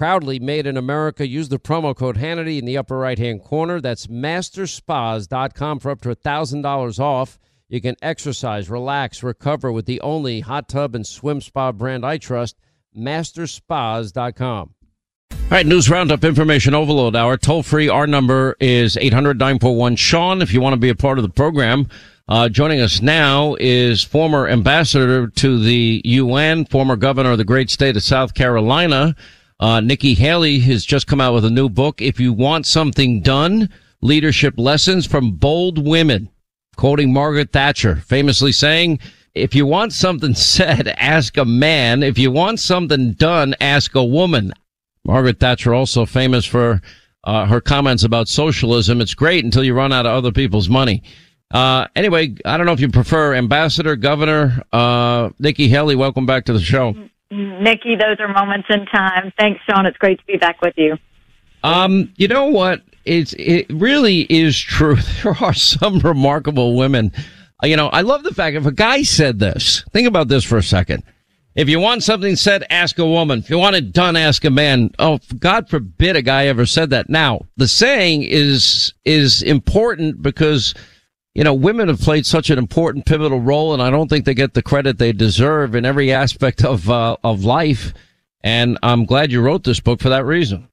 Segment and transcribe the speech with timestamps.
[0.00, 1.28] Proudly made in America.
[1.28, 3.82] Use the promo code Hannity in the upper right hand corner.
[3.82, 7.38] That's masterspas.com for up to $1,000 off.
[7.68, 12.16] You can exercise, relax, recover with the only hot tub and swim spa brand I
[12.16, 12.56] trust,
[12.96, 14.74] masterspas.com.
[15.32, 17.36] All right, news roundup, information overload hour.
[17.36, 21.18] Toll free, our number is 800 941 Sean if you want to be a part
[21.18, 21.86] of the program.
[22.26, 27.68] Uh, joining us now is former ambassador to the UN, former governor of the great
[27.68, 29.14] state of South Carolina,
[29.60, 32.00] uh, Nikki Haley has just come out with a new book.
[32.00, 33.68] If you want something done,
[34.00, 36.30] leadership lessons from bold women,
[36.76, 38.98] quoting Margaret Thatcher, famously saying,
[39.34, 42.02] if you want something said, ask a man.
[42.02, 44.52] If you want something done, ask a woman.
[45.04, 46.80] Margaret Thatcher also famous for
[47.24, 49.00] uh, her comments about socialism.
[49.02, 51.02] It's great until you run out of other people's money.
[51.50, 55.96] Uh, anyway, I don't know if you prefer ambassador, governor, uh, Nikki Haley.
[55.96, 56.94] Welcome back to the show.
[57.30, 59.32] Nikki, those are moments in time.
[59.38, 59.86] Thanks, Sean.
[59.86, 60.96] It's great to be back with you.
[61.62, 62.82] Um, you know what?
[63.04, 64.96] It's it really is true.
[65.22, 67.12] There are some remarkable women.
[67.62, 69.84] Uh, you know, I love the fact if a guy said this.
[69.92, 71.04] Think about this for a second.
[71.54, 73.40] If you want something said, ask a woman.
[73.40, 74.90] If you want it done, ask a man.
[74.98, 77.10] Oh, God forbid a guy ever said that.
[77.10, 80.74] Now, the saying is is important because
[81.34, 84.34] you know, women have played such an important, pivotal role, and I don't think they
[84.34, 87.92] get the credit they deserve in every aspect of uh, of life.
[88.42, 90.68] And I'm glad you wrote this book for that reason.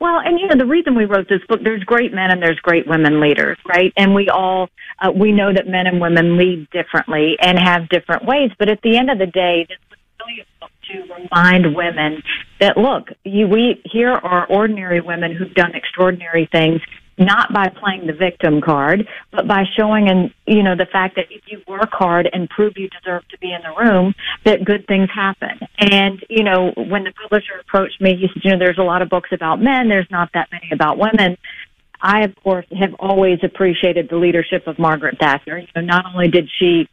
[0.00, 2.58] Well, and you know, the reason we wrote this book, there's great men and there's
[2.60, 3.92] great women leaders, right?
[3.96, 4.68] And we all,
[5.00, 8.50] uh, we know that men and women lead differently and have different ways.
[8.58, 12.22] But at the end of the day, this was really a book to remind women
[12.60, 16.80] that look, you, we here are ordinary women who've done extraordinary things
[17.18, 21.26] not by playing the victim card, but by showing and you know the fact that
[21.30, 24.86] if you work hard and prove you deserve to be in the room, that good
[24.86, 25.58] things happen.
[25.78, 29.02] And you know when the publisher approached me, he said, you know, there's a lot
[29.02, 31.36] of books about men, there's not that many about women.
[32.00, 35.58] I of course have always appreciated the leadership of Margaret Thatcher.
[35.58, 36.88] You know, not only did she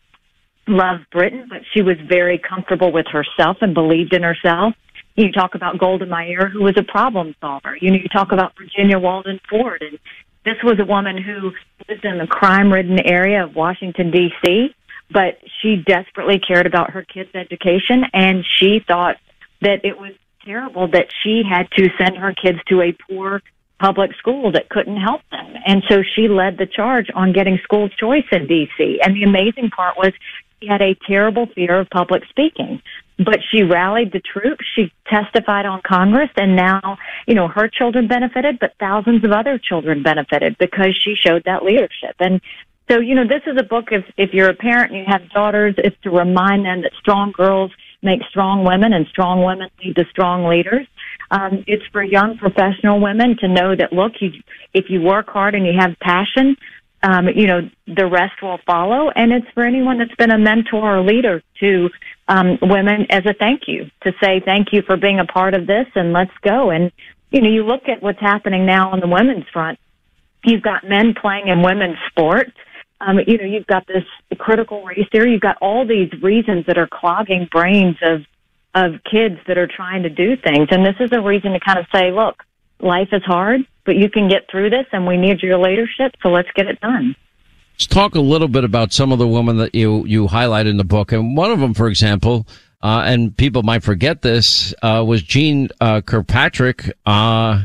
[0.68, 4.74] love Britain, but she was very comfortable with herself and believed in herself.
[5.16, 7.78] You talk about Golda Meir, who was a problem solver.
[7.80, 10.00] You know, you talk about Virginia Walden Ford, and
[10.46, 11.52] this was a woman who
[11.88, 14.76] lived in the crime-ridden area of Washington D.C.,
[15.12, 19.18] but she desperately cared about her kids' education, and she thought
[19.62, 20.14] that it was
[20.46, 23.42] terrible that she had to send her kids to a poor
[23.80, 25.54] public school that couldn't help them.
[25.66, 28.98] And so she led the charge on getting school choice in DC.
[29.04, 30.14] And the amazing part was
[30.62, 32.82] she had a terrible fear of public speaking
[33.24, 34.66] but she rallied the troops.
[34.76, 36.98] She testified on Congress, and now,
[37.28, 41.64] you know, her children benefited, but thousands of other children benefited because she showed that
[41.64, 42.16] leadership.
[42.20, 42.42] And
[42.90, 43.90] so, you know, this is a book.
[43.92, 47.32] If if you're a parent and you have daughters, it's to remind them that strong
[47.32, 47.72] girls
[48.02, 50.86] make strong women, and strong women lead to strong leaders.
[51.32, 54.32] Um, it's for young professional women to know that look, you
[54.74, 56.58] if you work hard and you have passion,
[57.04, 59.10] um, you know, the rest will follow.
[59.10, 61.90] And it's for anyone that's been a mentor or leader to
[62.28, 65.68] um, women as a thank you to say thank you for being a part of
[65.68, 66.70] this and let's go.
[66.70, 66.92] And
[67.32, 69.80] you know, you look at what's happening now on the women's front.
[70.46, 72.52] You've got men playing in women's sports.
[73.02, 74.04] Um, you know, you've got this
[74.38, 75.32] critical race theory.
[75.32, 78.22] You've got all these reasons that are clogging brains of
[78.76, 80.68] of kids that are trying to do things.
[80.72, 82.44] And this is a reason to kind of say, look,
[82.80, 86.14] life is hard, but you can get through this and we need your leadership.
[86.24, 87.16] So let's get it done.
[87.74, 90.78] Let's talk a little bit about some of the women that you, you highlight in
[90.78, 91.12] the book.
[91.12, 92.48] And one of them, for example,
[92.84, 96.92] uh, and people might forget this, uh, was Jeane uh, Kirkpatrick.
[97.06, 97.64] Uh,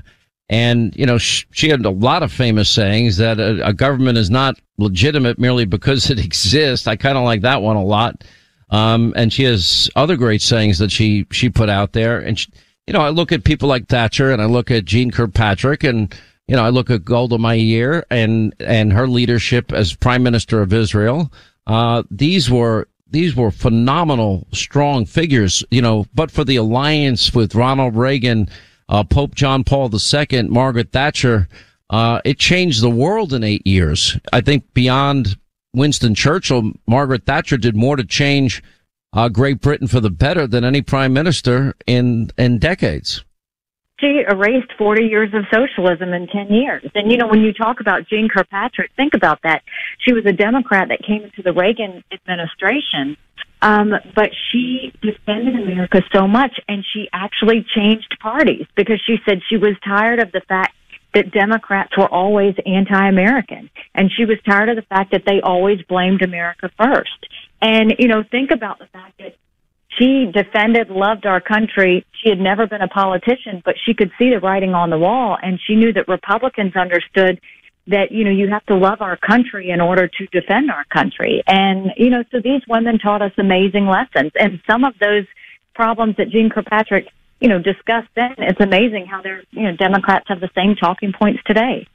[0.49, 4.17] and, you know, sh- she had a lot of famous sayings that a, a government
[4.17, 6.87] is not legitimate merely because it exists.
[6.87, 8.25] I kind of like that one a lot.
[8.71, 12.19] Um, and she has other great sayings that she, she put out there.
[12.19, 12.51] And, she,
[12.87, 16.15] you know, I look at people like Thatcher and I look at Jeane Kirkpatrick and,
[16.49, 20.73] you know, I look at Golda Meir and, and her leadership as prime minister of
[20.73, 21.31] Israel.
[21.67, 27.55] Uh, these were, these were phenomenal, strong figures, you know, but for the alliance with
[27.55, 28.49] Ronald Reagan,
[28.89, 31.49] uh, Pope John Paul II, Margaret Thatcher,
[31.91, 34.19] uh, it changed the world in eight years.
[34.33, 35.37] I think beyond
[35.75, 38.63] Winston Churchill, Margaret Thatcher did more to change
[39.13, 43.25] uh, Great Britain for the better than any prime minister in in decades.
[44.01, 46.85] She erased 40 years of socialism in 10 years.
[46.95, 49.63] And, you know, when you talk about Jeane Kirkpatrick, think about that.
[49.99, 53.17] She was a Democrat that came into the Reagan administration,
[53.61, 59.41] um, but she defended America so much and she actually changed parties because she said
[59.49, 60.75] she was tired of the fact
[61.15, 63.71] that Democrats were always anti-American.
[63.95, 67.27] And she was tired of the fact that they always blamed America first.
[67.61, 69.08] And, you know, think about the fact
[69.99, 72.07] she defended, loved our country.
[72.23, 75.37] She had never been a politician, but she could see the writing on the wall
[75.43, 77.41] and she knew that Republicans understood
[77.89, 81.43] that, you know, you have to love our country in order to defend our country.
[81.47, 84.33] And, you know, so these women taught us amazing lessons.
[84.39, 85.25] And some of those
[85.75, 87.09] problems that Jeane Kirkpatrick
[87.41, 88.35] you know, discussed then.
[88.39, 91.87] It's amazing how they're, you know, Democrats have the same talking points today.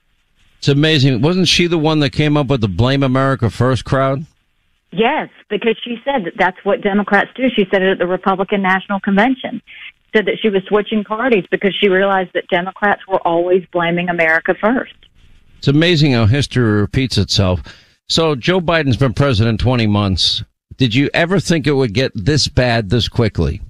[0.59, 1.21] It's amazing.
[1.21, 4.25] Wasn't she the one that came up with the Blame America First crowd?
[4.93, 7.49] Yes, because she said that that's what Democrats do.
[7.55, 9.61] She said it at the Republican National Convention.
[10.15, 14.53] Said that she was switching parties because she realized that Democrats were always blaming America
[14.61, 14.93] first.
[15.57, 17.61] It's amazing how history repeats itself.
[18.07, 20.43] So Joe Biden's been president 20 months.
[20.77, 23.61] Did you ever think it would get this bad this quickly?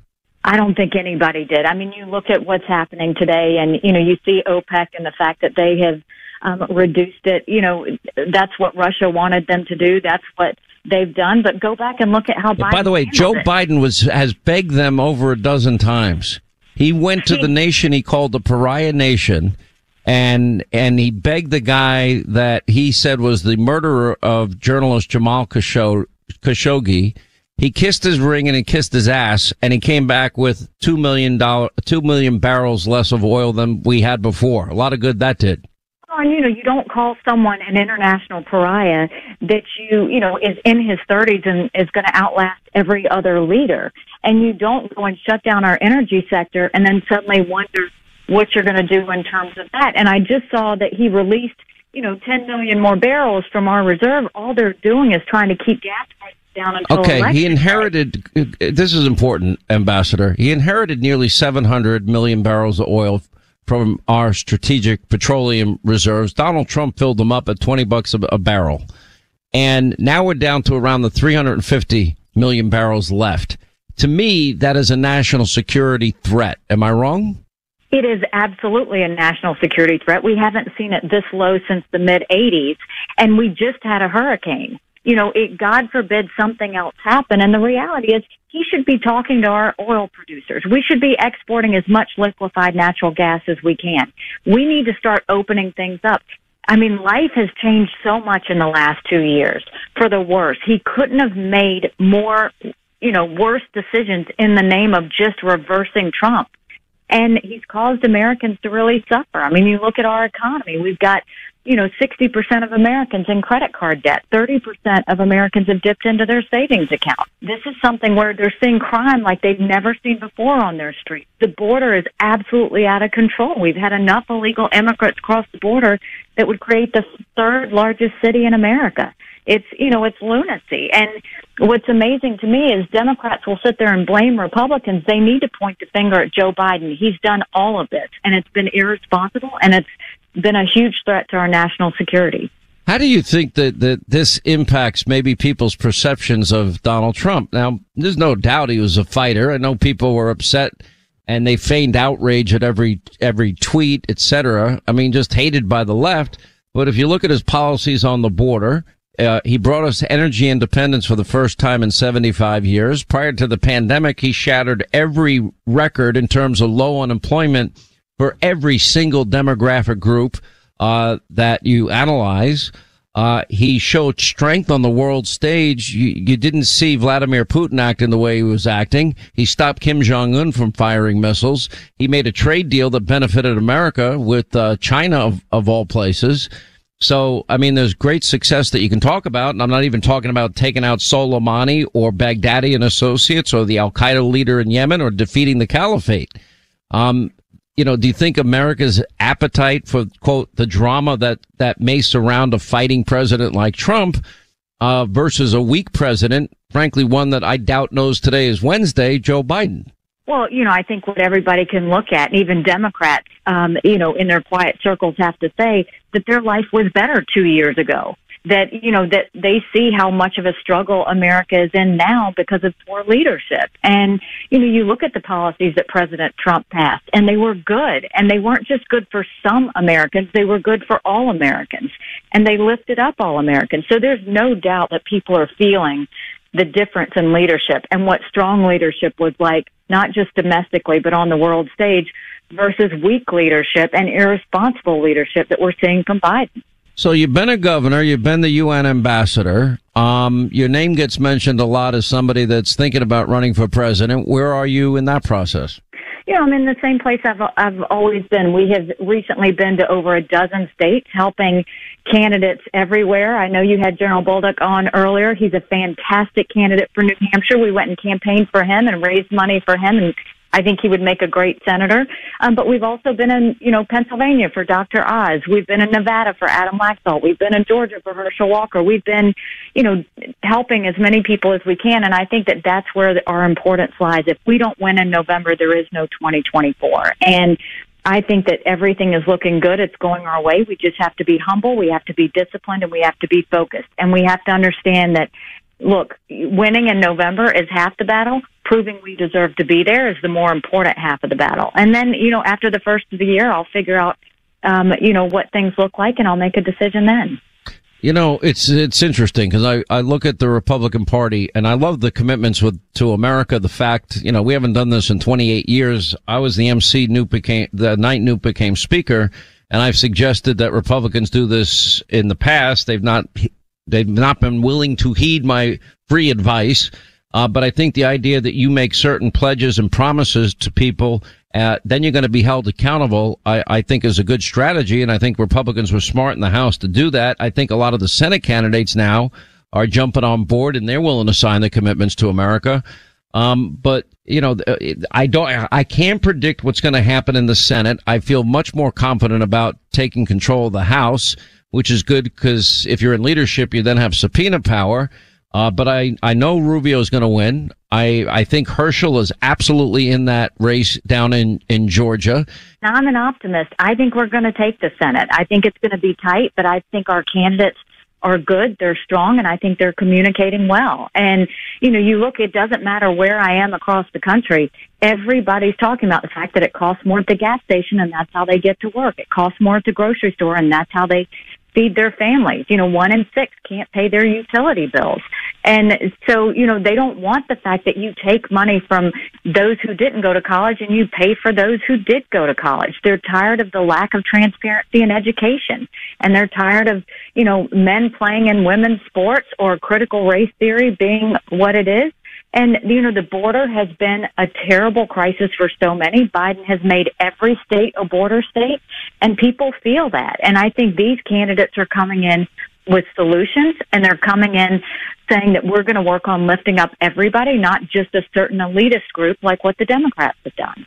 [0.43, 1.65] I don't think anybody did.
[1.65, 5.05] I mean, you look at what's happening today and, you know, you see OPEC and
[5.05, 6.01] the fact that they have
[6.41, 7.45] um, reduced it.
[7.47, 7.85] You know,
[8.15, 10.01] that's what Russia wanted them to do.
[10.01, 10.57] That's what
[10.89, 11.41] they've done.
[11.43, 12.71] But go back and look at how Biden.
[12.71, 13.45] By the way, Joe it.
[13.45, 16.39] Biden was has begged them over a dozen times.
[16.75, 19.55] He went to the nation he called the pariah nation,
[20.05, 25.45] and and he begged the guy that he said was the murderer of journalist Jamal
[25.45, 27.15] Khashoggi
[27.57, 30.97] he kissed his ring and he kissed his ass, and he came back with two
[30.97, 34.69] million dollar, two million barrels less of oil than we had before.
[34.69, 35.65] A lot of good that did.
[36.17, 39.07] And you know, you don't call someone an international pariah
[39.41, 43.41] that you, you know, is in his 30s and is going to outlast every other
[43.41, 43.91] leader.
[44.23, 47.89] And you don't go and shut down our energy sector and then suddenly wonder
[48.27, 49.93] what you're going to do in terms of that.
[49.95, 51.59] And I just saw that he released,
[51.91, 54.25] you know, 10 million more barrels from our reserve.
[54.33, 58.23] All they're doing is trying to keep gas prices down until okay election he inherited
[58.59, 63.23] this is important ambassador he inherited nearly 700 million barrels of oil
[63.65, 66.33] from our strategic petroleum reserves.
[66.33, 68.83] Donald trump filled them up at 20 bucks a, a barrel.
[69.53, 73.57] And now we're down to around the 350 million barrels left.
[73.97, 76.59] To me that is a national security threat.
[76.69, 77.43] Am i wrong?
[77.91, 80.23] It is absolutely a national security threat.
[80.23, 82.77] We haven't seen it this low since the mid 80s,
[83.19, 87.41] and we just had a hurricane you know, it, God forbid something else happen.
[87.41, 90.65] And the reality is he should be talking to our oil producers.
[90.69, 94.11] We should be exporting as much liquefied natural gas as we can.
[94.45, 96.21] We need to start opening things up.
[96.67, 99.65] I mean, life has changed so much in the last two years
[99.97, 100.57] for the worse.
[100.65, 102.51] He couldn't have made more,
[103.01, 106.47] you know, worse decisions in the name of just reversing Trump.
[107.09, 109.41] And he's caused Americans to really suffer.
[109.41, 110.79] I mean, you look at our economy.
[110.79, 111.23] We've got
[111.65, 114.25] you know, 60% of Americans in credit card debt.
[114.33, 114.59] 30%
[115.07, 117.27] of Americans have dipped into their savings account.
[117.41, 121.29] This is something where they're seeing crime like they've never seen before on their streets.
[121.39, 123.59] The border is absolutely out of control.
[123.59, 125.99] We've had enough illegal immigrants cross the border
[126.37, 127.03] that would create the
[127.35, 129.13] third largest city in America.
[129.45, 130.89] It's, you know, it's lunacy.
[130.91, 131.09] And
[131.59, 135.03] what's amazing to me is Democrats will sit there and blame Republicans.
[135.05, 136.97] They need to point the finger at Joe Biden.
[136.97, 139.87] He's done all of this and it's been irresponsible and it's
[140.41, 142.51] been a huge threat to our national security.
[142.85, 147.53] How do you think that, that this impacts maybe people's perceptions of Donald Trump?
[147.53, 149.51] Now, there's no doubt he was a fighter.
[149.51, 150.73] I know people were upset
[151.27, 154.81] and they feigned outrage at every every tweet, etc.
[154.85, 156.37] I mean, just hated by the left.
[156.73, 158.83] But if you look at his policies on the border,
[159.19, 163.03] Uh, he brought us energy independence for the first time in 75 years.
[163.03, 167.77] Prior to the pandemic, he shattered every record in terms of low unemployment
[168.17, 170.37] for every single demographic group
[170.79, 172.71] uh, that you analyze.
[173.15, 175.93] Uh, he showed strength on the world stage.
[175.93, 179.15] You, you, didn't see Vladimir Putin acting the way he was acting.
[179.33, 181.69] He stopped Kim Jong Un from firing missiles.
[181.99, 186.49] He made a trade deal that benefited America with uh, China of, of all places.
[186.99, 190.01] So, I mean, there's great success that you can talk about, and I'm not even
[190.01, 194.71] talking about taking out Soleimani or Baghdadi and associates or the Al Qaeda leader in
[194.71, 196.31] Yemen or defeating the caliphate.
[196.91, 197.31] Um,
[197.75, 202.53] you know, do you think America's appetite for quote the drama that that may surround
[202.53, 204.23] a fighting president like Trump
[204.79, 209.43] uh, versus a weak president, frankly, one that I doubt knows today is Wednesday, Joe
[209.43, 209.87] Biden?
[210.27, 213.97] Well, you know, I think what everybody can look at, and even Democrats, um, you
[213.97, 217.77] know, in their quiet circles have to say that their life was better two years
[217.77, 221.95] ago that you know that they see how much of a struggle America is in
[221.95, 223.71] now because of poor leadership.
[223.83, 227.55] And you know, you look at the policies that President Trump passed, and they were
[227.55, 231.91] good, and they weren't just good for some Americans; they were good for all Americans,
[232.33, 233.85] and they lifted up all Americans.
[233.89, 236.07] So there's no doubt that people are feeling
[236.53, 241.29] the difference in leadership and what strong leadership was like, not just domestically, but on
[241.29, 242.13] the world stage
[242.51, 246.61] versus weak leadership and irresponsible leadership that we're seeing from Biden.
[246.95, 249.79] So you've been a governor, you've been the UN ambassador.
[249.95, 254.27] Um, your name gets mentioned a lot as somebody that's thinking about running for president.
[254.27, 255.81] Where are you in that process?
[256.27, 258.53] Yeah, I'm in the same place I've I've always been.
[258.53, 261.65] We have recently been to over a dozen states, helping
[262.09, 263.37] candidates everywhere.
[263.37, 265.35] I know you had General Bolduc on earlier.
[265.35, 267.57] He's a fantastic candidate for New Hampshire.
[267.57, 270.15] We went and campaigned for him and raised money for him and
[270.53, 272.05] I think he would make a great senator.
[272.39, 275.05] Um, but we've also been in, you know, Pennsylvania for Dr.
[275.05, 275.41] Oz.
[275.49, 277.23] We've been in Nevada for Adam Laxalt.
[277.23, 278.81] We've been in Georgia for Herschel Walker.
[278.83, 279.33] We've been,
[279.73, 280.03] you know,
[280.43, 282.03] helping as many people as we can.
[282.03, 284.23] And I think that that's where our importance lies.
[284.27, 287.13] If we don't win in November, there is no 2024.
[287.21, 287.57] And
[288.05, 289.79] I think that everything is looking good.
[289.79, 290.65] It's going our way.
[290.67, 291.77] We just have to be humble.
[291.77, 293.89] We have to be disciplined and we have to be focused.
[293.97, 295.31] And we have to understand that
[295.83, 298.41] look, winning in November is half the battle.
[298.65, 301.71] Proving we deserve to be there is the more important half of the battle.
[301.75, 304.17] And then, you know, after the first of the year, I'll figure out,
[304.63, 307.41] um, you know, what things look like and I'll make a decision then.
[308.03, 311.75] You know, it's it's interesting because I, I look at the Republican Party and I
[311.75, 313.59] love the commitments with to America.
[313.59, 316.13] The fact, you know, we haven't done this in 28 years.
[316.27, 317.07] I was the MC.
[317.07, 319.31] Newt became the night Newt became Speaker,
[319.71, 322.87] and I've suggested that Republicans do this in the past.
[322.87, 323.25] They've not
[323.87, 326.91] They've not been willing to heed my free advice.
[327.33, 331.23] Uh, but I think the idea that you make certain pledges and promises to people,
[331.55, 335.01] uh, then you're going to be held accountable, I, I, think is a good strategy.
[335.01, 337.35] And I think Republicans were smart in the House to do that.
[337.39, 339.31] I think a lot of the Senate candidates now
[339.71, 342.83] are jumping on board and they're willing to sign the commitments to America.
[343.33, 344.75] Um, but you know, uh,
[345.11, 347.99] I don't, I can't predict what's going to happen in the Senate.
[348.05, 351.35] I feel much more confident about taking control of the House
[351.73, 355.09] which is good because if you're in leadership, you then have subpoena power.
[355.55, 357.71] Uh, but I, I know Rubio is going to win.
[357.91, 362.45] I, I think Herschel is absolutely in that race down in, in Georgia.
[362.83, 363.73] Now, I'm an optimist.
[363.79, 365.29] I think we're going to take the Senate.
[365.31, 367.77] I think it's going to be tight, but I think our candidates
[368.23, 371.09] are good, they're strong, and I think they're communicating well.
[371.13, 371.47] And,
[371.81, 374.71] you know, you look, it doesn't matter where I am across the country.
[375.01, 378.31] Everybody's talking about the fact that it costs more at the gas station and that's
[378.33, 379.15] how they get to work.
[379.19, 381.27] It costs more at the grocery store and that's how they
[381.73, 382.65] feed their families.
[382.69, 385.21] You know, one in six can't pay their utility bills.
[385.65, 385.93] And
[386.27, 389.11] so, you know, they don't want the fact that you take money from
[389.45, 392.53] those who didn't go to college and you pay for those who did go to
[392.53, 392.93] college.
[393.03, 395.87] They're tired of the lack of transparency in education.
[396.19, 397.03] And they're tired of,
[397.33, 402.11] you know, men playing in women's sports or critical race theory being what it is.
[402.53, 406.27] And, you know, the border has been a terrible crisis for so many.
[406.27, 408.79] Biden has made every state a border state,
[409.21, 410.37] and people feel that.
[410.43, 412.47] And I think these candidates are coming in
[412.87, 414.83] with solutions, and they're coming in
[415.31, 419.07] saying that we're going to work on lifting up everybody, not just a certain elitist
[419.13, 420.85] group like what the Democrats have done.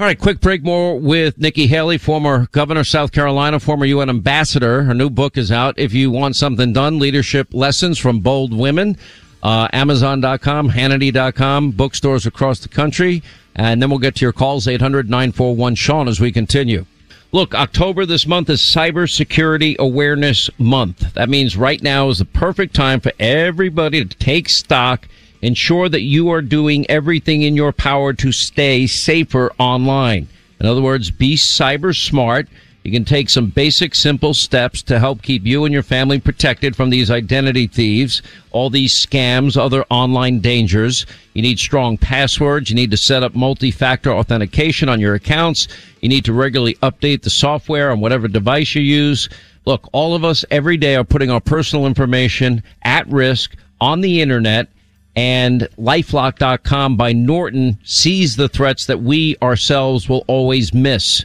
[0.00, 4.08] All right, quick break more with Nikki Haley, former governor of South Carolina, former UN
[4.08, 4.82] ambassador.
[4.84, 5.78] Her new book is out.
[5.78, 8.96] If you want something done, leadership lessons from bold women
[9.44, 13.22] uh, Amazon.com, Hannity.com, bookstores across the country.
[13.54, 16.86] And then we'll get to your calls, 800 941 Sean, as we continue.
[17.30, 21.14] Look, October this month is Cybersecurity Awareness Month.
[21.14, 25.08] That means right now is the perfect time for everybody to take stock,
[25.42, 30.28] ensure that you are doing everything in your power to stay safer online.
[30.60, 32.48] In other words, be cyber smart
[32.84, 36.76] You can take some basic, simple steps to help keep you and your family protected
[36.76, 41.06] from these identity thieves, all these scams, other online dangers.
[41.32, 42.68] You need strong passwords.
[42.68, 45.66] You need to set up multi-factor authentication on your accounts.
[46.02, 49.30] You need to regularly update the software on whatever device you use.
[49.64, 54.20] Look, all of us every day are putting our personal information at risk on the
[54.20, 54.68] internet
[55.16, 61.24] and lifelock.com by Norton sees the threats that we ourselves will always miss.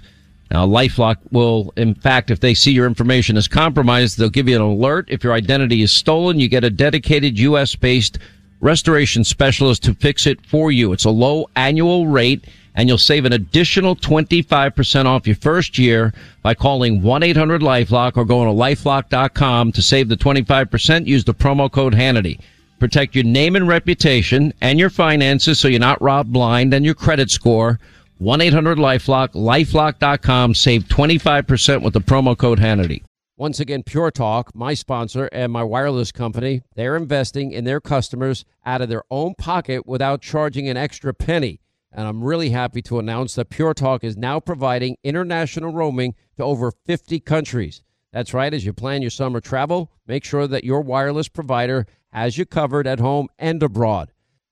[0.51, 4.55] Now, LifeLock will, in fact, if they see your information is compromised, they'll give you
[4.55, 5.05] an alert.
[5.09, 7.75] If your identity is stolen, you get a dedicated U.S.
[7.75, 8.17] based
[8.59, 10.91] restoration specialist to fix it for you.
[10.91, 16.13] It's a low annual rate and you'll save an additional 25% off your first year
[16.41, 21.05] by calling 1-800-LifeLock or going to lifelock.com to save the 25%.
[21.05, 22.39] Use the promo code Hannity.
[22.79, 26.95] Protect your name and reputation and your finances so you're not robbed blind and your
[26.95, 27.79] credit score.
[28.19, 30.53] 1-800-LifeLock, lifelock.com.
[30.53, 33.03] Save 25% with the promo code Hannity.
[33.37, 38.43] Once again, Pure Talk, my sponsor and my wireless company, they're investing in their customers
[38.65, 41.61] out of their own pocket without charging an extra penny.
[41.91, 46.43] And I'm really happy to announce that Pure Talk is now providing international roaming to
[46.43, 47.81] over 50 countries.
[48.11, 48.53] That's right.
[48.53, 52.87] As you plan your summer travel, make sure that your wireless provider has you covered
[52.87, 54.11] at home and abroad.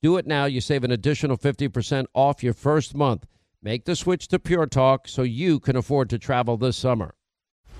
[0.00, 0.44] Do it now.
[0.44, 3.26] You save an additional 50% off your first month.
[3.60, 7.14] Make the switch to Pure Talk so you can afford to travel this summer.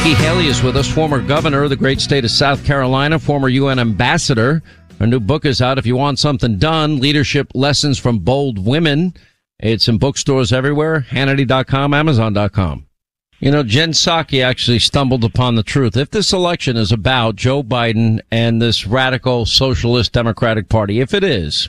[0.00, 3.50] Nikki Haley is with us, former governor of the great state of South Carolina, former
[3.50, 4.62] UN ambassador.
[4.98, 5.76] Her new book is out.
[5.76, 9.12] If you want something done, leadership lessons from bold women.
[9.58, 11.00] It's in bookstores everywhere.
[11.10, 12.86] Hannity.com, Amazon.com.
[13.40, 15.98] You know, Jen Psaki actually stumbled upon the truth.
[15.98, 21.22] If this election is about Joe Biden and this radical socialist Democratic Party, if it
[21.22, 21.68] is,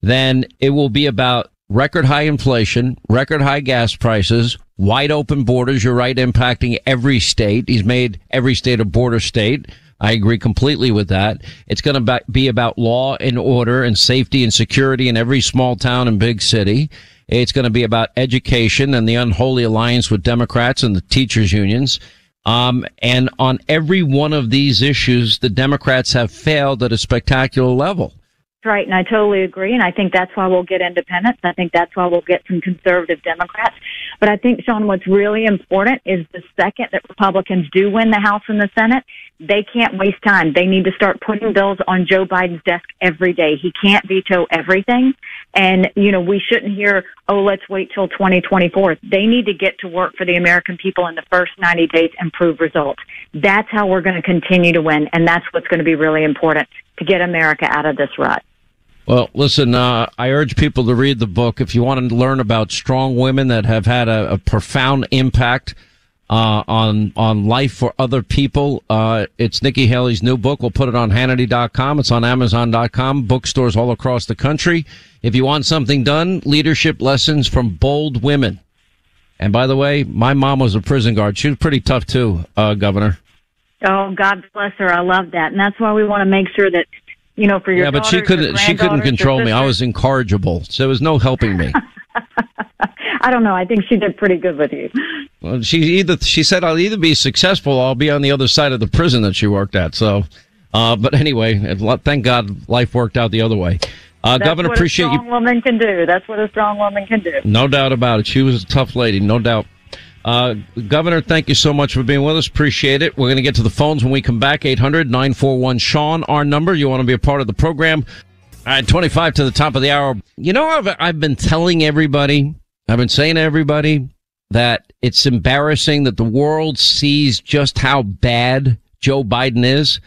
[0.00, 5.82] then it will be about record high inflation, record high gas prices, wide open borders.
[5.82, 7.68] You're right, impacting every state.
[7.68, 9.66] He's made every state a border state.
[9.98, 11.42] I agree completely with that.
[11.66, 15.74] It's going to be about law and order and safety and security in every small
[15.74, 16.90] town and big city.
[17.28, 21.52] It's going to be about education and the unholy alliance with Democrats and the teachers
[21.52, 21.98] unions.
[22.44, 27.72] Um, and on every one of these issues, the Democrats have failed at a spectacular
[27.72, 28.12] level.
[28.66, 31.38] Right, and I totally agree, and I think that's why we'll get independents.
[31.44, 33.76] I think that's why we'll get some conservative Democrats.
[34.18, 38.18] But I think, Sean, what's really important is the second that Republicans do win the
[38.18, 39.04] House and the Senate,
[39.38, 40.52] they can't waste time.
[40.52, 43.54] They need to start putting bills on Joe Biden's desk every day.
[43.54, 45.14] He can't veto everything.
[45.54, 48.96] And, you know, we shouldn't hear, oh, let's wait till 2024.
[49.04, 52.10] They need to get to work for the American people in the first 90 days
[52.18, 53.00] and prove results.
[53.32, 55.08] That's how we're going to continue to win.
[55.12, 56.66] And that's what's going to be really important
[56.98, 58.42] to get America out of this rut.
[59.06, 61.60] Well, listen, uh, I urge people to read the book.
[61.60, 65.76] If you want to learn about strong women that have had a, a profound impact
[66.28, 70.60] uh, on on life for other people, uh, it's Nikki Haley's new book.
[70.60, 72.00] We'll put it on Hannity.com.
[72.00, 74.84] It's on Amazon.com, bookstores all across the country.
[75.22, 78.58] If you want something done, leadership lessons from bold women.
[79.38, 81.38] And by the way, my mom was a prison guard.
[81.38, 83.18] She was pretty tough too, uh, Governor.
[83.86, 84.92] Oh, God bless her.
[84.92, 86.86] I love that, and that's why we want to make sure that
[87.36, 88.56] you know, for your yeah, but she couldn't.
[88.56, 89.52] She couldn't control me.
[89.52, 91.72] I was incorrigible, so there was no helping me.
[93.20, 93.54] I don't know.
[93.54, 94.90] I think she did pretty good with you.
[95.40, 98.48] Well, she either she said I'll either be successful or I'll be on the other
[98.48, 99.94] side of the prison that she worked at.
[99.94, 100.24] So,
[100.72, 103.78] uh, but anyway, thank God life worked out the other way.
[104.24, 105.22] Uh, That's Governor, what appreciate a you.
[105.22, 106.04] woman can do.
[106.04, 107.40] That's what a strong woman can do.
[107.44, 108.26] No doubt about it.
[108.26, 109.66] She was a tough lady, no doubt.
[110.26, 110.56] Uh,
[110.88, 112.48] Governor, thank you so much for being with us.
[112.48, 113.16] Appreciate it.
[113.16, 114.64] We're going to get to the phones when we come back.
[114.64, 116.74] 800 941 Sean, our number.
[116.74, 118.04] You want to be a part of the program.
[118.66, 120.16] All right, 25 to the top of the hour.
[120.36, 122.56] You know, I've, I've been telling everybody,
[122.88, 124.08] I've been saying to everybody
[124.50, 130.00] that it's embarrassing that the world sees just how bad Joe Biden is.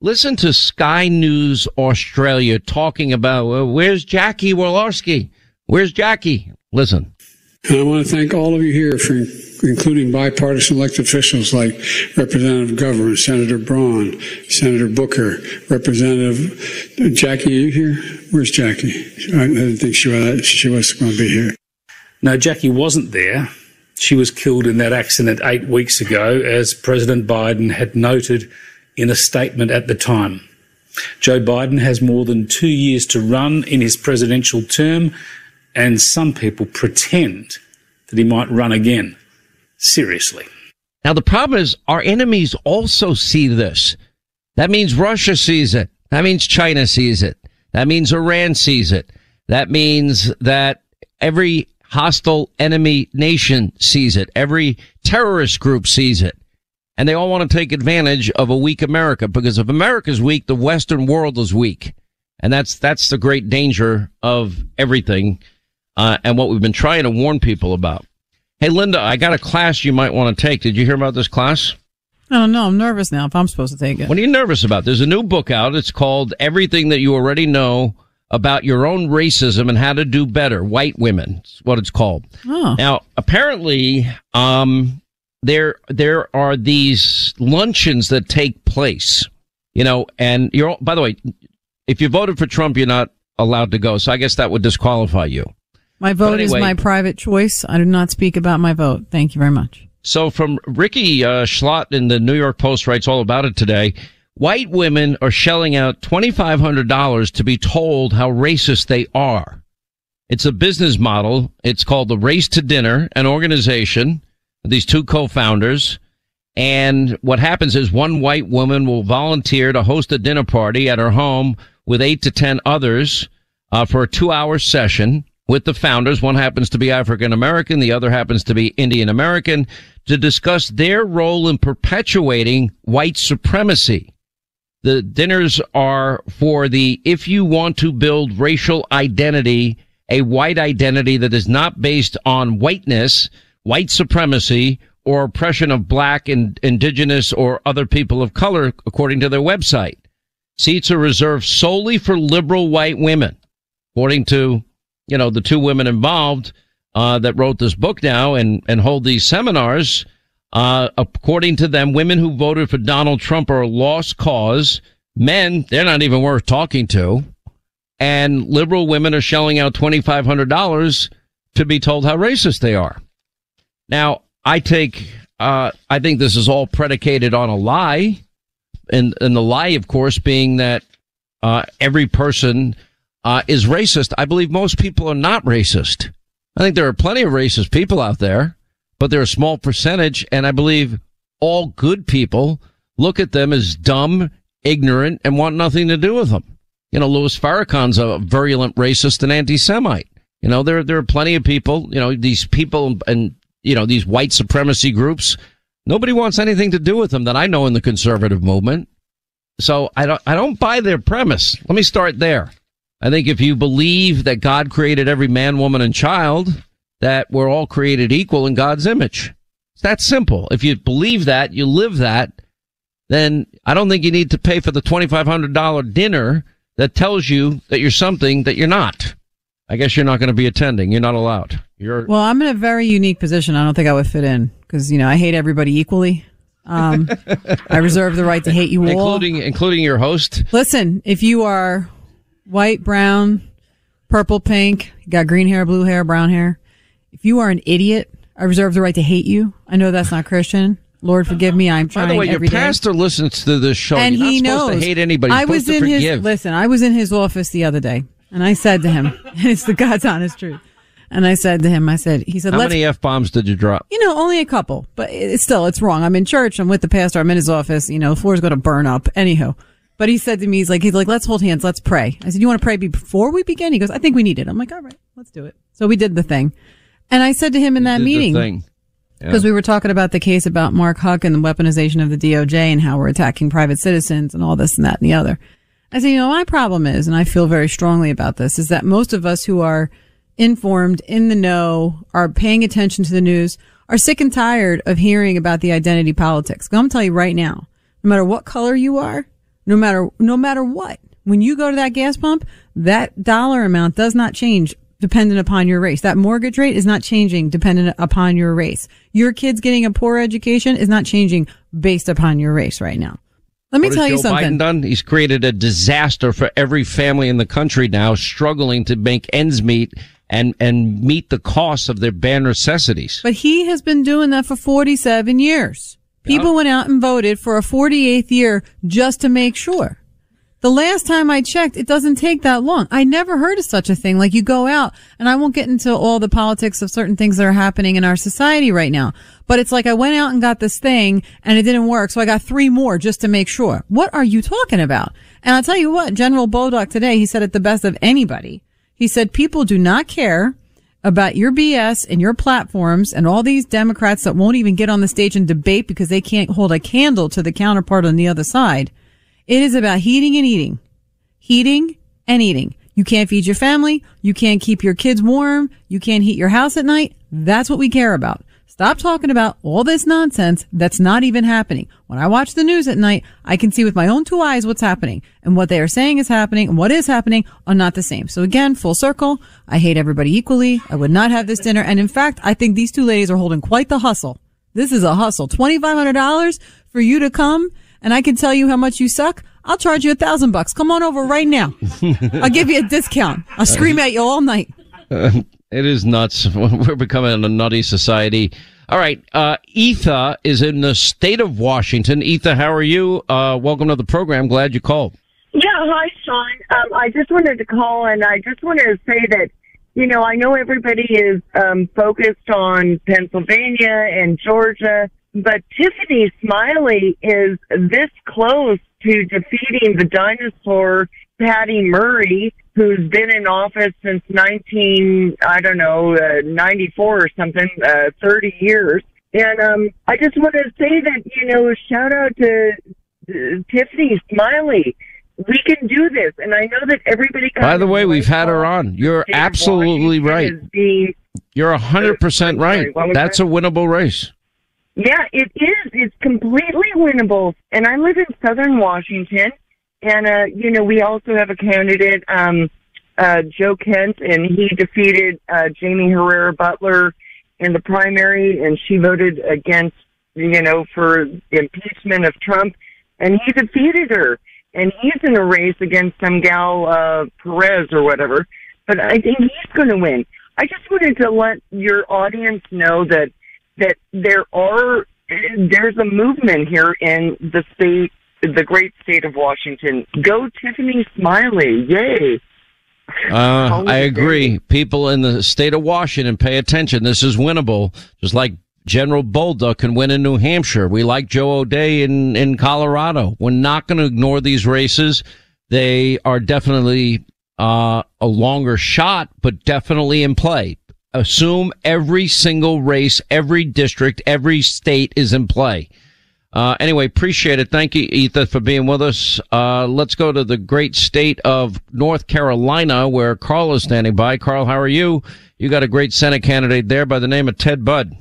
[0.00, 5.28] Listen to Sky News Australia talking about, well, where's Jackie Walorski?
[5.66, 6.50] Where's Jackie?
[6.72, 7.12] Listen.
[7.68, 9.14] And I want to thank all of you here for
[9.66, 11.72] including bipartisan elected officials like
[12.16, 17.56] Representative Governor, Senator Braun, Senator Booker, Representative Jackie.
[17.56, 17.94] Are you here?
[18.30, 19.06] Where's Jackie?
[19.34, 21.56] I didn't think she was, she was going to be here.
[22.22, 23.48] No, Jackie wasn't there.
[23.98, 28.48] She was killed in that accident eight weeks ago, as President Biden had noted
[28.96, 30.46] in a statement at the time.
[31.18, 35.12] Joe Biden has more than two years to run in his presidential term,
[35.76, 37.58] and some people pretend
[38.08, 39.16] that he might run again.
[39.76, 40.46] Seriously.
[41.04, 43.96] Now, the problem is our enemies also see this.
[44.56, 45.90] That means Russia sees it.
[46.10, 47.38] That means China sees it.
[47.72, 49.10] That means Iran sees it.
[49.48, 50.82] That means that
[51.20, 54.30] every hostile enemy nation sees it.
[54.34, 56.36] Every terrorist group sees it.
[56.96, 60.46] And they all want to take advantage of a weak America because if America's weak,
[60.46, 61.92] the Western world is weak.
[62.40, 65.38] And that's, that's the great danger of everything,
[65.96, 68.04] uh, and what we've been trying to warn people about.
[68.58, 70.62] Hey, Linda, I got a class you might want to take.
[70.62, 71.74] Did you hear about this class?
[72.30, 72.66] I don't know.
[72.66, 74.08] I'm nervous now if I'm supposed to take it.
[74.08, 74.84] What are you nervous about?
[74.84, 75.74] There's a new book out.
[75.74, 77.94] It's called Everything That You Already Know
[78.30, 80.64] About Your Own Racism and How to Do Better.
[80.64, 81.36] White Women.
[81.44, 82.24] It's what it's called.
[82.46, 82.74] Oh.
[82.76, 85.00] Now, apparently, um,
[85.42, 89.28] there there are these luncheons that take place,
[89.74, 91.16] you know, and you're by the way,
[91.86, 93.98] if you voted for Trump, you're not allowed to go.
[93.98, 95.44] So I guess that would disqualify you.
[95.98, 97.64] My vote But is my private choice.
[97.68, 99.06] I do not speak about my vote.
[99.10, 99.86] Thank you very much.
[100.02, 103.94] So from Rikki uh, Schlott in the New York Post writes all about it today.
[104.34, 109.62] White women are shelling out $2,500 to be told how racist they are.
[110.28, 111.52] It's a business model.
[111.64, 114.20] It's called the Race to Dinner, an organization,
[114.64, 115.98] these two co-founders.
[116.56, 120.98] And what happens is one white woman will volunteer to host a dinner party at
[120.98, 121.56] her home
[121.86, 123.28] with eight to 10 others
[123.72, 126.22] uh, for a two hour session with the founders.
[126.22, 127.80] One happens to be African American.
[127.80, 129.66] The other happens to be Indian American
[130.06, 134.12] to discuss their role in perpetuating white supremacy.
[134.82, 139.78] The dinners are for the, if you want to build racial identity,
[140.08, 143.28] a white identity that is not based on whiteness,
[143.64, 149.28] white supremacy, or oppression of black and indigenous or other people of color, according to
[149.28, 149.98] their website.
[150.58, 153.36] Seats are reserved solely for liberal white women,
[153.94, 154.64] according to,
[155.08, 156.52] you know, the two women involved,
[156.96, 160.06] uh, that wrote this book now and, and hold these seminars.
[160.52, 164.80] Uh, according to them, women who voted for Donald Trump are a lost cause.
[165.14, 167.22] Men, they're not even worth talking to.
[167.98, 171.12] And liberal women are shelling out $2,500
[171.56, 172.96] to be told how racist they are.
[173.90, 178.20] Now, I take, uh, I think this is all predicated on a lie.
[178.90, 180.82] And, and the lie, of course, being that,
[181.42, 182.74] uh, every person,
[183.26, 184.12] uh, is racist.
[184.16, 186.12] I believe most people are not racist.
[186.56, 188.56] I think there are plenty of racist people out there,
[189.00, 190.24] but they're a small percentage.
[190.30, 191.00] And I believe
[191.40, 192.60] all good people
[192.96, 194.30] look at them as dumb,
[194.62, 196.56] ignorant, and want nothing to do with them.
[196.92, 200.08] You know, Louis Farrakhan's a virulent racist and anti-Semite.
[200.40, 203.34] You know, there, there are plenty of people, you know, these people and,
[203.64, 205.36] you know, these white supremacy groups.
[205.84, 208.88] Nobody wants anything to do with them that I know in the conservative movement.
[209.58, 211.56] So I don't, I don't buy their premise.
[211.68, 212.52] Let me start there.
[213.00, 216.62] I think if you believe that God created every man, woman, and child,
[217.00, 219.32] that we're all created equal in God's image.
[219.74, 220.48] It's that simple.
[220.50, 222.32] If you believe that, you live that,
[223.08, 226.44] then I don't think you need to pay for the $2,500 dinner
[226.76, 229.14] that tells you that you're something that you're not.
[229.68, 230.92] I guess you're not going to be attending.
[230.92, 231.60] You're not allowed.
[231.76, 233.56] You're Well, I'm in a very unique position.
[233.56, 236.24] I don't think I would fit in because, you know, I hate everybody equally.
[236.64, 237.08] Um,
[237.70, 238.88] I reserve the right to hate you all.
[238.88, 240.44] including including your host.
[240.52, 241.88] Listen, if you are
[242.48, 243.48] white, brown,
[244.08, 246.58] purple, pink, you got green hair, blue hair, brown hair,
[247.12, 249.54] if you are an idiot, I reserve the right to hate you.
[249.66, 250.78] I know that's not Christian.
[251.02, 251.70] Lord forgive me.
[251.70, 252.56] I'm By trying the way, your every day.
[252.56, 253.96] pastor listens to this show.
[253.96, 254.70] and you're he knows.
[254.70, 255.32] to hate anybody.
[255.32, 256.52] You're I was in his listen.
[256.52, 259.64] I was in his office the other day, and I said to him, and it's
[259.64, 260.60] the God's honest truth.
[261.10, 263.54] And I said to him, I said, he said, How many f bombs did you
[263.54, 263.86] drop?
[263.90, 266.02] you know, only a couple, but it's still, it's wrong.
[266.02, 266.58] I'm in church.
[266.58, 267.20] I'm with the pastor.
[267.20, 267.88] I'm in his office.
[267.88, 269.08] You know, the floor's going to burn up.
[269.14, 269.54] Anyhow.
[269.98, 271.64] But he said to me, he's like, he's like, let's hold hands.
[271.64, 272.18] Let's pray.
[272.22, 273.72] I said, you want to pray before we begin?
[273.72, 274.46] He goes, I think we need it.
[274.48, 275.56] I'm like, all right, let's do it.
[275.72, 276.52] So we did the thing.
[277.10, 278.64] And I said to him in that meeting,
[279.18, 282.18] because we were talking about the case about Mark Houck and the weaponization of the
[282.18, 285.38] DOJ and how we're attacking private citizens and all this and that and the other.
[285.92, 288.68] I said, you know, my problem is, and I feel very strongly about this, is
[288.68, 289.90] that most of us who are
[290.36, 293.56] informed, in the know, are paying attention to the news,
[293.88, 296.68] are sick and tired of hearing about the identity politics.
[296.70, 297.68] I'm going to tell you right now,
[298.02, 299.26] no matter what color you are,
[299.66, 303.96] no matter, no matter what, when you go to that gas pump, that dollar amount
[303.96, 306.00] does not change dependent upon your race.
[306.00, 308.88] That mortgage rate is not changing dependent upon your race.
[309.12, 311.48] Your kids getting a poor education is not changing
[311.78, 313.18] based upon your race right now.
[313.72, 314.54] Let me What tell you Joe something.
[314.54, 314.82] Biden done?
[314.82, 319.62] He's created a disaster for every family in the country now, struggling to make ends
[319.62, 319.92] meet
[320.30, 323.20] and and meet the costs of their bare necessities.
[323.22, 325.98] But he has been doing that for 47 years.
[326.26, 329.98] People went out and voted for a 48th year just to make sure.
[330.60, 332.88] The last time I checked, it doesn't take that long.
[332.90, 334.18] I never heard of such a thing.
[334.18, 337.36] Like you go out, and I won't get into all the politics of certain things
[337.36, 339.12] that are happening in our society right now.
[339.46, 342.10] But it's like I went out and got this thing and it didn't work.
[342.10, 343.84] So I got three more just to make sure.
[343.88, 345.12] What are you talking about?
[345.42, 348.62] And I'll tell you what, General Bolduc today, he said it the best of anybody.
[348.94, 350.56] He said people do not care
[351.06, 355.00] about your BS and your platforms and all these Democrats that won't even get on
[355.00, 358.26] the stage and debate because they can't hold a candle to the counterpart on the
[358.26, 358.90] other side.
[359.46, 360.80] It is about heating and eating.
[361.38, 362.74] Heating and eating.
[362.96, 364.02] You can't feed your family.
[364.20, 365.70] You can't keep your kids warm.
[365.86, 367.14] You can't heat your house at night.
[367.30, 368.42] That's what we care about.
[368.68, 371.88] Stop talking about all this nonsense that's not even happening.
[372.08, 374.66] When I watch the news at night, I can see with my own two eyes
[374.66, 377.94] what's happening and what they are saying is happening and what is happening are not
[377.94, 378.28] the same.
[378.28, 379.40] So again, full circle.
[379.68, 380.82] I hate everybody equally.
[380.90, 381.80] I would not have this dinner.
[381.80, 384.40] And in fact, I think these two ladies are holding quite the hustle
[384.74, 385.48] This is a hustle.
[385.48, 387.70] $2,500 for you to come
[388.02, 389.42] and I can tell you how much you suck.
[389.64, 390.72] I'll charge you a thousand bucks.
[390.74, 391.72] Come on over right now.
[392.42, 393.44] I'll give you a discount.
[393.56, 394.72] I'll scream at you all night.
[395.70, 396.46] it is nuts.
[396.54, 398.52] We're becoming a nutty society.
[398.88, 399.22] All right.
[399.32, 402.20] Uh, Etha is in the state of Washington.
[402.20, 403.22] Etha, how are you?
[403.28, 404.46] Uh, welcome to the program.
[404.46, 405.16] Glad you called.
[405.52, 406.50] Yeah, hi, Sean.
[406.70, 409.50] Um, I just wanted to call and I just wanted to say that,
[409.94, 417.16] you know, I know everybody is um, focused on Pennsylvania and Georgia, but Tiffany Smiley
[417.22, 425.36] is this close to defeating the dinosaur Patty Murray, who's been in office since 19,
[425.46, 429.02] I don't know, uh, 94 or something, uh, 30 years.
[429.34, 432.72] And um, I just want to say that, you know, shout out to
[433.28, 434.96] uh, Tiffany Smiley.
[435.36, 436.32] We can do this.
[436.38, 437.50] And I know that everybody.
[437.54, 438.94] By the way, we've had her on.
[438.94, 440.70] You're absolutely right.
[440.70, 441.14] Being,
[441.54, 442.88] You're 100% right.
[443.12, 444.32] That's a winnable race.
[444.94, 445.90] Yeah, it is.
[445.92, 447.54] It's completely winnable.
[447.70, 449.52] And I live in southern Washington.
[450.02, 452.70] And, uh, you know, we also have a candidate, um,
[453.18, 457.12] uh, Joe Kent, and he defeated uh, Jaime Herrera Beutler
[457.58, 459.96] in the primary, and she voted against,
[460.34, 462.76] you know, for the impeachment of Trump,
[463.18, 464.38] and he defeated her.
[464.74, 468.46] And he's in a race against some gal, uh, Perez or whatever.
[468.86, 470.26] But I think he's going to win.
[470.58, 473.30] I just wanted to let your audience know that
[473.78, 478.12] that there are there's a movement here in the state,
[478.54, 480.06] the great state of Washington.
[480.22, 481.86] Go Tiffany Smiley!
[481.88, 482.40] Yay!
[483.30, 484.58] Uh, I agree.
[484.58, 487.04] People in the state of Washington pay attention.
[487.04, 487.94] This is winnable.
[488.20, 488.54] Just like
[488.86, 490.88] General Bolduc can win in New Hampshire.
[490.88, 493.36] We like Joe O'Dea in, in Colorado.
[493.38, 495.24] We're not going to ignore these races.
[495.70, 497.24] They are definitely,
[497.58, 500.78] uh, a longer shot, but definitely in play.
[501.12, 505.88] Assume every single race, every district, every state is in play.
[506.56, 507.70] Uh, anyway, appreciate it.
[507.70, 509.38] Thank you, Ethan, for being with us.
[509.52, 514.38] Uh, let's go to the great state of North Carolina where Carl is standing by.
[514.38, 515.22] Carl, how are you?
[515.58, 518.16] You got a great Senate candidate there by the name of Ted Budd.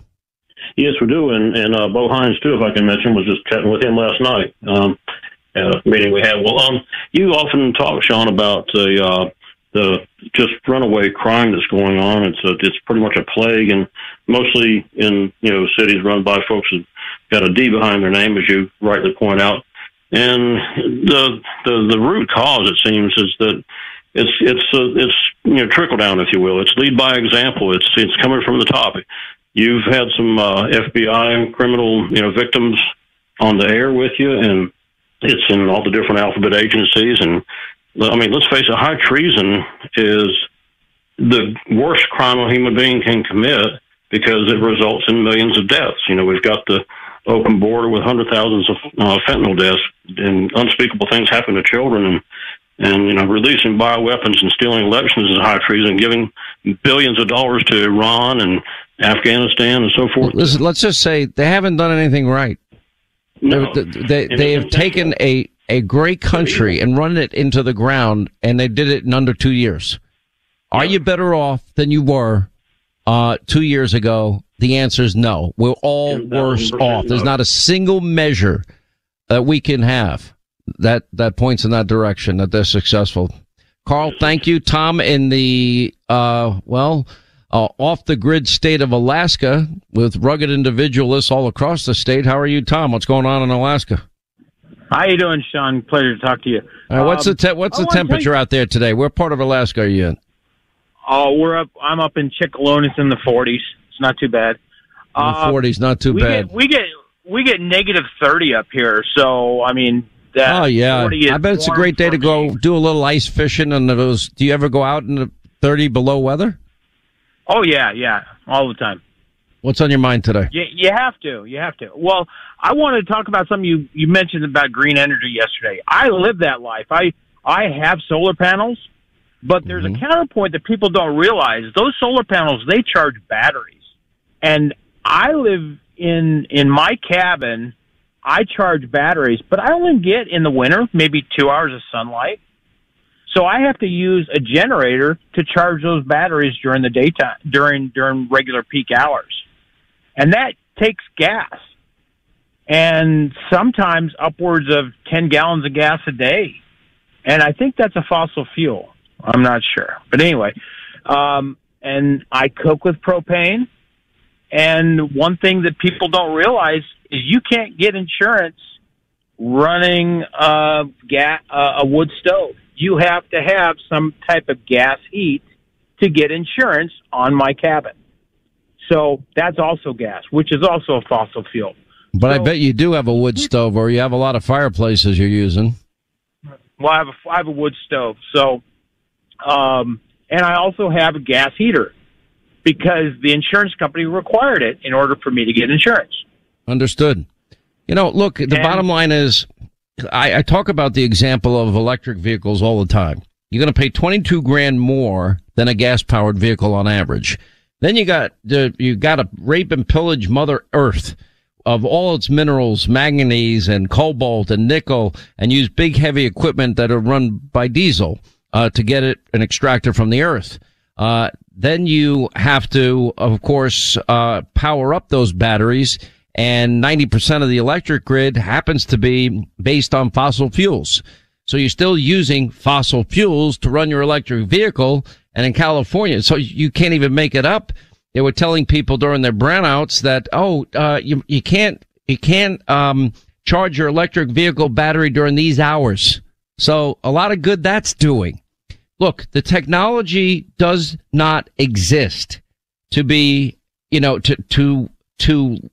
[0.75, 3.45] Yes, we do, and and uh, Bo Hines too, if I can mention, was just
[3.45, 4.99] chatting with him last night um,
[5.55, 6.35] at a meeting we had.
[6.43, 6.81] Well, um,
[7.13, 9.29] you often talk, Sean, about the uh,
[9.73, 9.99] the
[10.33, 12.25] just runaway crime that's going on.
[12.25, 13.87] It's a, it's pretty much a plague, and
[14.27, 16.79] mostly in you know cities run by folks who
[17.31, 19.63] got a D behind their name, as you rightly point out.
[20.11, 20.57] And
[21.07, 23.63] the the the root cause, it seems, is that
[24.13, 26.61] it's it's uh, it's you know trickle down, if you will.
[26.61, 27.75] It's lead by example.
[27.75, 28.95] It's it's coming from the top.
[29.53, 32.79] You've had some uh, FBI criminal you know victims
[33.39, 34.71] on the air with you, and
[35.21, 37.19] it's in all the different alphabet agencies.
[37.19, 37.43] And
[38.01, 39.65] I mean, let's face it, high treason
[39.97, 40.29] is
[41.17, 46.03] the worst crime a human being can commit because it results in millions of deaths.
[46.07, 46.85] You know, we've got the
[47.27, 49.81] open border with hundred thousands of uh, fentanyl deaths,
[50.17, 52.05] and unspeakable things happen to children.
[52.05, 52.21] And
[52.77, 55.97] and you know, releasing bioweapons and stealing elections is high treason.
[55.97, 56.31] Giving
[56.83, 58.61] billions of dollars to Iran and
[58.99, 60.33] Afghanistan and so forth.
[60.33, 62.57] Listen, let's just say they haven't done anything right.
[63.41, 63.73] No.
[63.73, 68.29] They, they, they have taken a, a great country and run it into the ground,
[68.41, 69.99] and they did it in under two years.
[70.71, 72.49] Are you better off than you were
[73.07, 74.41] uh, two years ago?
[74.59, 75.53] The answer is no.
[75.57, 77.05] We're all worse off.
[77.07, 78.63] There's not a single measure
[79.27, 80.33] that we can have
[80.79, 83.33] that that points in that direction that they're successful.
[83.85, 84.59] Carl, thank you.
[84.59, 87.05] Tom in the uh, well
[87.51, 92.25] uh, off the grid state of Alaska with rugged individualists all across the state.
[92.25, 92.91] How are you, Tom?
[92.93, 94.01] What's going on in Alaska?
[94.89, 95.81] How are you doing, Sean?
[95.81, 96.61] Pleasure to talk to you.
[96.89, 98.93] All right, what's Um, the te- what's I the temperature you- out there today?
[98.93, 100.17] What part of Alaska are you in?
[101.07, 101.69] Oh, we're up.
[101.81, 102.85] I'm up in Chickaloon.
[102.85, 103.55] It's in the 40s.
[103.89, 104.55] It's not too bad.
[104.55, 106.47] In the Uh, 40s, not too we bad.
[106.47, 106.81] Get, we get
[107.27, 109.03] we get negative 30 up here.
[109.15, 112.17] So I mean, that oh yeah, 40 is I bet it's a great day to
[112.17, 113.71] go do a little ice fishing.
[113.71, 116.59] And those, do you ever go out in the 30 below weather?
[117.47, 119.01] Oh yeah, yeah, all the time.
[119.61, 120.47] What's on your mind today?
[120.51, 121.45] You, you have to.
[121.45, 121.89] You have to.
[121.95, 122.27] Well,
[122.59, 125.81] I wanted to talk about something you you mentioned about green energy yesterday.
[125.87, 126.87] I live that life.
[126.91, 127.13] I
[127.43, 128.77] I have solar panels,
[129.47, 129.95] but there's Mm-hmm.
[130.03, 131.63] a counterpoint that people don't realize.
[131.75, 133.83] Those solar panels they charge batteries,
[134.41, 134.73] and
[135.03, 137.73] I live in in my cabin.
[138.23, 142.39] I charge batteries, but I only get in the winter maybe two hours of sunlight.
[143.35, 147.89] So I have to use a generator to charge those batteries during the daytime, during
[147.93, 149.31] during regular peak hours
[150.17, 151.51] and that takes gas
[152.67, 156.55] and sometimes upwards of 10 gallons of gas a day
[157.25, 158.89] and i think that's a fossil fuel
[159.25, 160.53] i'm not sure but anyway
[161.05, 163.67] um and i cook with propane
[164.51, 168.59] And one thing that people don't realize is you can't get insurance
[169.37, 172.55] running a, ga- uh, a wood stove.
[172.75, 175.41] You have to have some type of gas heat
[176.01, 177.93] to get insurance on my cabin.
[178.89, 181.73] So that's also gas, which is also a fossil fuel.
[182.13, 184.45] But I bet you do have a wood stove, or you have a lot of
[184.45, 185.75] fireplaces you're using.
[186.79, 188.15] Well, I have a, I have a wood stove.
[188.33, 188.61] So,
[189.43, 191.93] um, and I also have a gas heater
[192.63, 196.13] because the insurance company required it in order for me to get insurance.
[196.67, 197.25] Understood.
[197.87, 199.45] You know, look, the bottom line is
[200.11, 203.21] I, I talk about the example of electric vehicles all the time.
[203.51, 207.37] You're going to pay 22 grand more than a gas powered vehicle on average.
[207.79, 211.15] Then you got the, you got to rape and pillage Mother Earth
[211.65, 216.91] of all its minerals, manganese and cobalt and nickel, and use big heavy equipment that
[216.91, 218.19] are run by diesel
[218.55, 220.57] uh, to get it and extract it from the earth.
[220.97, 225.99] Uh, then you have to, of course, uh, power up those batteries,
[226.35, 231.03] and 90% of the electric grid happens to be based on fossil fuels.
[231.47, 235.05] So you're still using fossil fuels to run your electric vehicle.
[235.35, 237.73] And in California, so you can't even make it up.
[238.13, 242.67] They were telling people during their brownouts that, oh, uh, you, you can't, you can't,
[242.69, 243.11] um,
[243.43, 246.21] charge your electric vehicle battery during these hours.
[246.57, 248.41] So a lot of good that's doing.
[248.99, 252.41] Look, the technology does not exist
[252.91, 253.57] to be,
[253.91, 254.89] you know, to, to,
[255.19, 255.69] to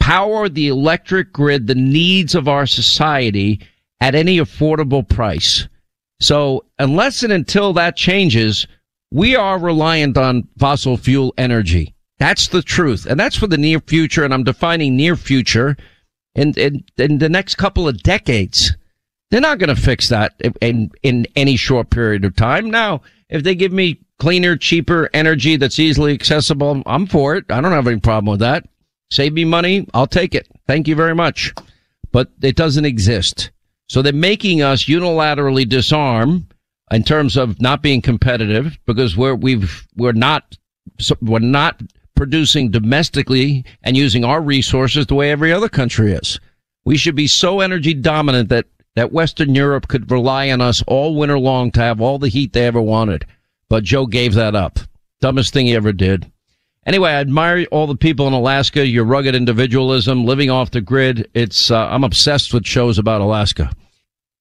[0.00, 3.60] power the electric grid, the needs of our society
[4.00, 5.68] at any affordable price.
[6.20, 8.66] So unless and until that changes,
[9.10, 11.94] we are reliant on fossil fuel energy.
[12.18, 13.06] That's the truth.
[13.06, 14.24] And that's for the near future.
[14.24, 15.76] And I'm defining near future
[16.34, 18.72] in, in, in the next couple of decades.
[19.30, 22.70] They're not going to fix that in, in any short period of time.
[22.70, 27.44] Now, if they give me cleaner, cheaper energy that's easily accessible, I'm for it.
[27.50, 28.66] I don't have any problem with that.
[29.10, 29.86] Save me money.
[29.92, 30.48] I'll take it.
[30.66, 31.54] Thank you very much.
[32.10, 33.50] But it doesn't exist.
[33.88, 36.48] So they're making us unilaterally disarm
[36.90, 40.56] in terms of not being competitive because we're, we've, we're not,
[41.20, 41.82] we're not
[42.14, 46.40] producing domestically and using our resources the way every other country is.
[46.84, 48.66] We should be so energy dominant that,
[48.98, 52.52] that Western Europe could rely on us all winter long to have all the heat
[52.52, 53.24] they ever wanted.
[53.68, 54.80] But Joe gave that up.
[55.20, 56.30] Dumbest thing he ever did.
[56.84, 61.28] Anyway, I admire all the people in Alaska, your rugged individualism, living off the grid.
[61.34, 63.70] It's, uh, I'm obsessed with shows about Alaska.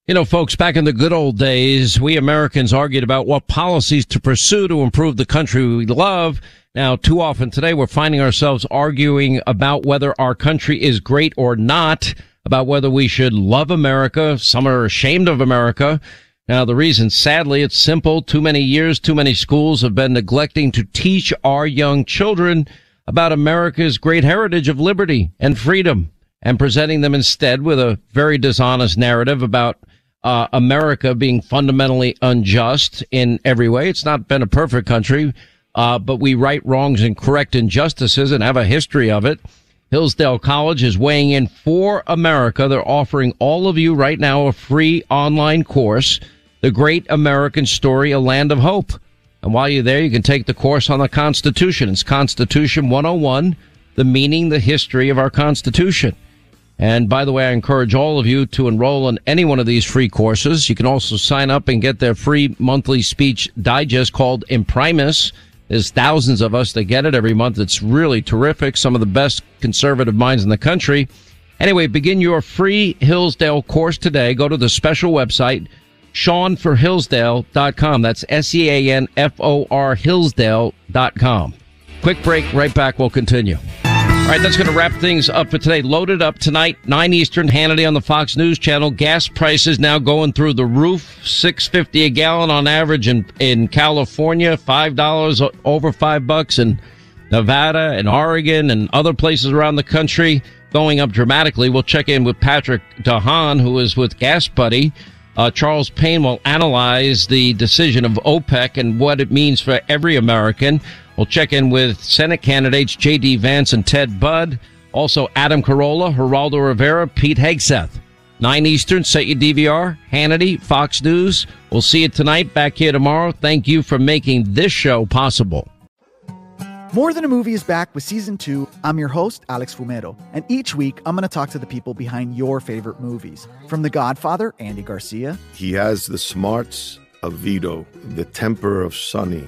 [0.08, 4.05] You know, folks, back in the good old days, we Americans argued about what policies
[4.05, 6.39] to pursue to improve the country we love.
[6.74, 11.58] Now, too often today, we're finding ourselves arguing about whether our country is great or
[11.58, 12.14] not,
[12.48, 14.39] about whether we should love America.
[14.39, 16.00] Some are ashamed of America.
[16.48, 18.22] Now, the reason, sadly, it's simple.
[18.22, 22.66] Too many years, too many schools have been neglecting to teach our young children
[23.06, 26.10] about America's great heritage of liberty and freedom
[26.41, 29.78] and presenting them instead with a very dishonest narrative about
[30.24, 33.89] uh, America being fundamentally unjust in every way.
[33.89, 35.34] It's not been a perfect country,
[35.76, 39.41] uh, but we right wrongs and correct injustices and have a history of it.
[39.90, 42.68] Hillsdale College is weighing in for America.
[42.68, 46.20] They're offering all of you right now a free online course,
[46.60, 48.92] The Great American Story, A Land of Hope.
[49.42, 51.88] And while you're there, you can take the course on the Constitution.
[51.88, 53.56] It's Constitution 101,
[53.96, 56.18] the meaning, the history of our Constitution.
[56.78, 59.66] And by the way, I encourage all of you to enroll in any one of
[59.66, 60.68] these free courses.
[60.68, 65.32] You can also sign up and get their free monthly speech digest called Imprimis.
[65.68, 67.59] There's thousands of us that get it every month.
[67.59, 68.78] It's really terrific.
[68.78, 71.07] Some of the best conservative minds in the country.
[71.59, 74.34] Anyway, begin your free Hillsdale course today.
[74.34, 75.68] Go to the special website,
[76.13, 78.01] seanforhillsdale.com.
[78.01, 81.53] That's S-E-A-N-F-O-R Hillsdale.com.
[82.01, 82.53] Quick break.
[82.53, 82.99] Right back.
[82.99, 83.57] We'll continue.
[84.28, 85.82] All right, that's going to wrap things up for today.
[85.82, 88.91] Loaded up tonight, 9 Eastern, Hannity on the Fox News Channel.
[88.91, 91.25] Gas prices now going through the roof.
[91.25, 96.78] 650 a gallon on average in, in California, $5 over 5 bucks in
[97.32, 101.69] Nevada and Oregon and other places around the country going up dramatically.
[101.69, 104.91] We'll check in with Patrick De Haan, who is with Gas Buddy.
[105.38, 110.17] Uh, Charles Payne will analyze the decision of OPEC and what it means for every
[110.17, 110.82] American.
[111.18, 113.38] We'll check in with Senate candidates J.D.
[113.38, 114.59] Vance and Ted Budd.
[114.93, 117.89] Also, Adam Carolla, Geraldo Rivera, Pete Hegseth.
[118.39, 121.47] 9 Eastern, set your DVR, Hannity, Fox News.
[121.72, 123.32] We'll see you tonight, back here tomorrow.
[123.32, 125.68] Thank you for making this show possible.
[126.93, 128.68] More Than a Movie is back with season two.
[128.84, 131.93] I'm your host, Alex Fumero, and each week I'm going to talk to the people
[131.93, 133.47] behind your favorite movies.
[133.68, 135.38] From The Godfather, Andy Garcia.
[135.53, 139.47] He has the smarts of Vito, the temper of Sonny,